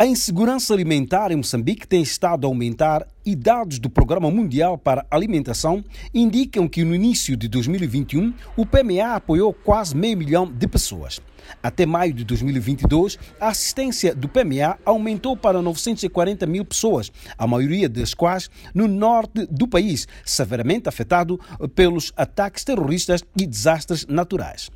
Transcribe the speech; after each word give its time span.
A 0.00 0.06
insegurança 0.06 0.72
alimentar 0.72 1.30
em 1.30 1.36
Moçambique 1.36 1.86
tem 1.86 2.00
estado 2.00 2.46
a 2.46 2.48
aumentar 2.48 3.06
e 3.22 3.36
dados 3.36 3.78
do 3.78 3.90
Programa 3.90 4.30
Mundial 4.30 4.78
para 4.78 5.04
Alimentação 5.10 5.84
indicam 6.14 6.66
que 6.66 6.82
no 6.82 6.94
início 6.94 7.36
de 7.36 7.46
2021 7.48 8.32
o 8.56 8.64
PMA 8.64 9.16
apoiou 9.16 9.52
quase 9.52 9.94
meio 9.94 10.16
milhão 10.16 10.50
de 10.50 10.66
pessoas. 10.66 11.20
Até 11.62 11.84
maio 11.84 12.14
de 12.14 12.24
2022, 12.24 13.18
a 13.38 13.48
assistência 13.48 14.14
do 14.14 14.26
PMA 14.26 14.78
aumentou 14.86 15.36
para 15.36 15.60
940 15.60 16.46
mil 16.46 16.64
pessoas, 16.64 17.12
a 17.36 17.46
maioria 17.46 17.86
das 17.86 18.14
quais 18.14 18.48
no 18.74 18.88
norte 18.88 19.46
do 19.50 19.68
país, 19.68 20.08
severamente 20.24 20.88
afetado 20.88 21.38
pelos 21.74 22.10
ataques 22.16 22.64
terroristas 22.64 23.22
e 23.38 23.46
desastres 23.46 24.06
naturais 24.06 24.70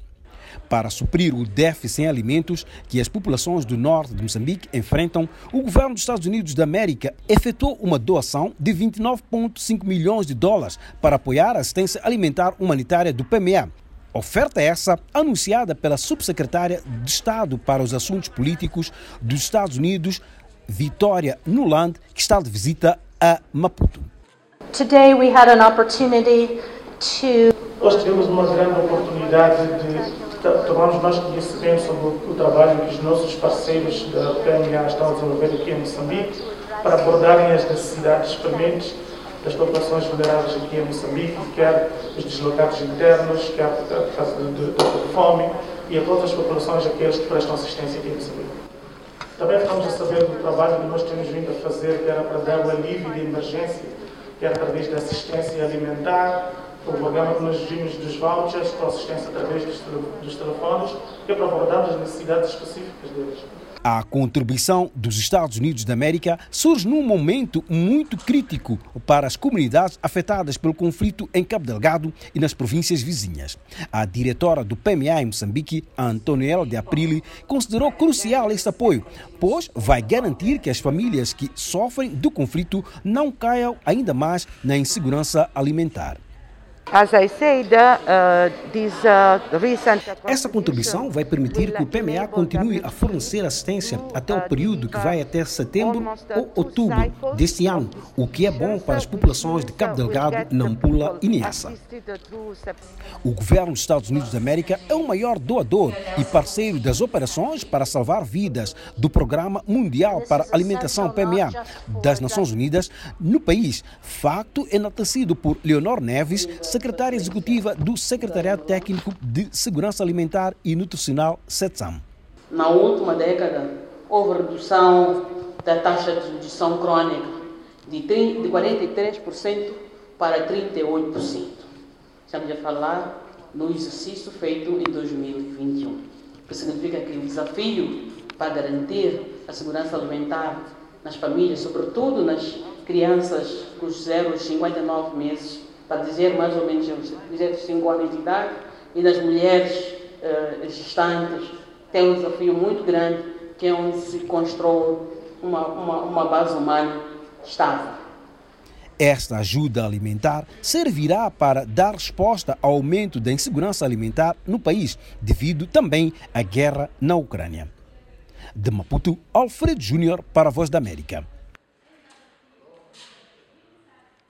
para 0.69 0.91
suprir 0.91 1.35
o 1.35 1.47
déficit 1.47 2.03
em 2.03 2.07
alimentos 2.07 2.67
que 2.89 3.01
as 3.01 3.09
populações 3.09 3.65
do 3.65 3.77
norte 3.77 4.15
de 4.15 4.23
Moçambique 4.23 4.69
enfrentam, 4.73 5.29
o 5.53 5.63
governo 5.63 5.95
dos 5.95 6.03
Estados 6.03 6.27
Unidos 6.27 6.55
da 6.55 6.65
América 6.65 7.15
efetuou 7.29 7.79
uma 7.81 7.99
doação 7.99 8.53
de 8.59 8.73
29,5 8.73 9.85
milhões 9.85 10.27
de 10.27 10.35
dólares 10.35 10.79
para 11.01 11.17
apoiar 11.17 11.57
a 11.57 11.61
assistência 11.61 12.01
alimentar 12.05 12.55
humanitária 12.59 13.13
do 13.13 13.25
PMA. 13.25 13.69
Oferta 14.13 14.63
essa 14.63 14.97
anunciada 15.13 15.75
pela 15.75 15.97
subsecretária 15.97 16.81
de 17.03 17.11
Estado 17.11 17.59
para 17.59 17.83
os 17.83 17.93
Assuntos 17.93 18.29
Políticos 18.29 18.93
dos 19.21 19.41
Estados 19.41 19.77
Unidos, 19.77 20.23
Vitória 20.69 21.39
Nuland, 21.45 21.99
que 22.15 22.21
está 22.21 22.41
de 22.41 22.49
visita 22.49 22.99
a 23.21 23.41
Maputo. 23.53 24.01
Today 24.73 25.15
we 25.15 25.31
had 25.31 25.49
an 25.49 25.67
opportunity 25.67 26.61
to 27.01 27.55
Nós 27.81 28.03
tivemos 28.03 28.27
uma 28.27 28.47
grande 28.47 28.81
oportunidade 28.81 29.67
de 29.83 30.34
tomamos 30.51 31.03
mais 31.03 31.19
conhecimento 31.19 31.83
sobre 31.83 32.07
o 32.07 32.35
trabalho 32.37 32.79
que 32.81 32.95
os 32.95 33.03
nossos 33.03 33.35
parceiros 33.35 34.07
da 34.13 34.35
PMA 34.35 34.87
estão 34.87 35.11
a 35.11 35.15
desenvolver 35.15 35.47
aqui 35.47 35.71
em 35.71 35.81
Moçambique 35.81 36.43
para 36.83 36.95
abordarem 36.97 37.53
as 37.53 37.65
necessidades 37.69 38.35
prementes 38.35 38.95
das 39.45 39.55
populações 39.55 40.05
vulneráveis 40.07 40.57
aqui 40.57 40.77
em 40.77 40.85
Moçambique, 40.85 41.37
quer 41.55 41.91
os 42.17 42.25
deslocados 42.25 42.81
internos, 42.81 43.51
quer 43.57 43.69
por 43.69 44.17
causa 44.17 44.35
de 44.37 45.13
fome, 45.13 45.51
e 45.91 45.99
a 45.99 46.03
todas 46.03 46.25
as 46.25 46.33
populações 46.33 46.87
aqueles 46.87 47.19
que 47.19 47.27
prestam 47.27 47.55
assistência 47.55 47.99
aqui 47.99 48.09
em 48.09 48.15
Moçambique. 48.15 48.51
Também 49.39 49.59
ficamos 49.59 49.87
a 49.87 49.91
saber 49.91 50.25
do 50.25 50.41
trabalho 50.41 50.77
que 50.77 50.87
nós 50.87 51.03
temos 51.03 51.29
vindo 51.29 51.51
a 51.51 51.69
fazer, 51.69 51.99
que 52.05 52.11
era 52.11 52.23
para 52.23 52.39
dar 52.39 52.67
o 52.67 52.71
alívio 52.71 53.13
de 53.13 53.21
emergência, 53.21 53.83
quer 54.41 54.49
através 54.49 54.89
da 54.89 54.97
assistência 54.97 55.63
alimentar, 55.65 56.53
o 56.87 56.93
programa 56.93 57.35
que 57.35 57.43
nós 57.43 57.59
dos 57.59 58.17
vouchers 58.17 58.71
com 58.73 58.87
assistência 58.87 59.29
através 59.29 59.65
dos, 59.65 59.81
dos 60.23 60.35
telefones, 60.37 60.95
é 61.29 61.35
para 61.35 61.45
abordar 61.45 61.91
as 61.91 62.01
necessidades 62.01 62.51
específicas 62.51 63.11
deles. 63.11 63.39
A 63.83 64.03
contribuição 64.03 64.91
dos 64.95 65.19
Estados 65.19 65.59
Unidos 65.59 65.85
da 65.85 65.93
América 65.93 66.39
surge 66.51 66.89
num 66.89 67.03
momento 67.03 67.63
muito 67.69 68.17
crítico 68.17 68.79
para 69.05 69.27
as 69.27 69.37
comunidades 69.37 69.99
afetadas 70.03 70.57
pelo 70.57 70.73
conflito 70.73 71.29
em 71.35 71.45
Cabo 71.45 71.67
Delgado 71.67 72.11
e 72.35 72.41
nas 72.41 72.55
províncias 72.55 73.03
vizinhas. 73.03 73.59
A 73.93 74.07
diretora 74.07 74.65
do 74.65 74.75
PMA 74.75 75.21
em 75.21 75.27
Moçambique, 75.27 75.85
Antoniela 75.99 76.65
de 76.65 76.79
Aprile, 76.79 77.23
considerou 77.47 77.93
crucial 77.93 78.51
este 78.51 78.71
apoio, 78.71 79.05
pois 79.39 79.71
vai 79.75 80.01
garantir 80.01 80.61
que 80.61 80.71
as 80.71 80.81
famílias 80.81 81.35
que 81.35 81.51
sofrem 81.55 82.09
do 82.09 82.31
conflito 82.31 82.83
não 83.05 83.31
caiam 83.31 83.77
ainda 83.85 84.15
mais 84.15 84.49
na 84.65 84.79
insegurança 84.79 85.51
alimentar. 85.55 86.24
Uh, 86.87 87.01
uh, 89.07 90.31
Essa 90.31 90.49
contribuição 90.49 91.11
vai 91.11 91.25
permitir 91.25 91.73
que 91.73 91.83
o 91.83 91.87
PMA 91.87 92.29
continue 92.29 92.81
a 92.85 92.91
fornecer 92.91 93.45
assistência 93.45 93.99
até 94.13 94.35
o 94.35 94.43
período 94.43 94.89
que 94.89 94.99
vai 94.99 95.21
até 95.21 95.45
setembro 95.45 96.07
ou 96.37 96.53
outubro 96.55 97.13
deste 97.35 97.67
ano, 97.67 97.89
o 98.17 98.29
que 98.29 98.47
é 98.47 98.51
bom 98.51 98.79
para 98.79 98.97
as 98.97 99.07
populações 99.07 99.65
de 99.65 99.73
Cabo 99.73 99.97
Delgado, 99.97 100.55
Nampula 100.55 101.19
e 101.23 101.29
Niassa. 101.29 101.73
O 103.25 103.33
governo 103.33 103.73
dos 103.73 103.81
Estados 103.81 104.11
Unidos 104.11 104.31
da 104.31 104.39
América 104.39 104.79
é 104.89 104.95
o 104.95 105.09
maior 105.09 105.39
doador 105.39 105.93
e 106.19 106.25
parceiro 106.25 106.79
das 106.79 107.01
operações 107.01 107.65
para 107.65 107.87
salvar 107.87 108.25
vidas 108.25 108.77
do 108.97 109.09
Programa 109.09 109.65
Mundial 109.67 110.21
para 110.29 110.47
Alimentação 110.53 111.11
PMA 111.11 111.51
das 112.03 112.21
Nações 112.21 112.53
Unidas 112.53 112.91
no 113.19 113.41
país, 113.41 113.83
facto 114.03 114.69
enaltecido 114.71 115.35
por 115.35 115.57
Leonor 115.65 116.01
Neves, 116.01 116.47
secretária 116.85 117.17
executiva 117.17 117.75
do 117.75 117.97
Secretariado 117.97 118.65
Técnico 118.65 119.11
de 119.23 119.49
Segurança 119.51 120.03
Alimentar 120.03 120.55
e 120.63 120.77
Nutricional, 120.77 121.41
SETSAM. 121.49 122.03
Na 122.51 122.69
última 122.69 123.15
década, 123.15 123.71
houve 124.07 124.43
redução 124.43 125.25
da 125.65 125.79
taxa 125.79 126.13
de 126.13 126.33
redução 126.33 126.77
crônica 126.77 127.27
de 127.89 128.03
43% 128.03 129.73
para 130.19 130.47
38%. 130.47 131.47
Estamos 132.27 132.51
a 132.51 132.57
falar 132.57 133.33
no 133.55 133.71
exercício 133.71 134.31
feito 134.31 134.73
em 134.73 134.93
2021, 134.93 135.89
o 135.89 135.99
que 136.47 136.55
significa 136.55 137.01
que 137.01 137.17
o 137.17 137.23
desafio 137.23 138.13
para 138.37 138.53
garantir 138.53 139.43
a 139.49 139.55
segurança 139.55 139.97
alimentar 139.97 140.63
nas 141.03 141.17
famílias, 141.17 141.61
sobretudo 141.61 142.23
nas 142.23 142.59
crianças 142.85 143.69
com 143.81 143.89
0 143.89 144.33
aos 144.33 144.43
59 144.43 145.17
meses, 145.17 145.65
para 145.89 146.03
dizer 146.03 146.37
mais 146.37 146.57
ou 146.57 146.67
menos 146.67 146.87
dizer 147.31 147.55
5 147.55 147.89
anos 147.91 148.11
de 148.11 148.19
idade, 148.19 148.55
e 148.95 149.03
das 149.03 149.21
mulheres 149.21 149.95
uh, 150.23 150.69
gestantes, 150.69 151.51
tem 151.91 152.11
um 152.11 152.15
desafio 152.15 152.55
muito 152.55 152.85
grande, 152.85 153.23
que 153.59 153.67
é 153.67 153.73
onde 153.73 153.99
se 153.99 154.19
constrói 154.21 154.99
uma, 155.43 155.67
uma, 155.67 156.01
uma 156.03 156.25
base 156.27 156.57
humana 156.57 157.01
estável. 157.45 158.05
Esta 158.99 159.39
ajuda 159.39 159.85
alimentar 159.85 160.47
servirá 160.63 161.29
para 161.31 161.65
dar 161.65 161.95
resposta 161.95 162.57
ao 162.63 162.73
aumento 162.73 163.19
da 163.19 163.33
insegurança 163.33 163.85
alimentar 163.85 164.37
no 164.47 164.59
país, 164.59 164.97
devido 165.21 165.67
também 165.67 166.13
à 166.33 166.43
guerra 166.43 166.89
na 167.01 167.17
Ucrânia. 167.17 167.69
De 168.55 168.71
Maputo, 168.71 169.19
Alfredo 169.33 169.81
Júnior 169.81 170.23
para 170.33 170.49
a 170.49 170.53
Voz 170.53 170.71
da 170.71 170.79
América. 170.79 171.27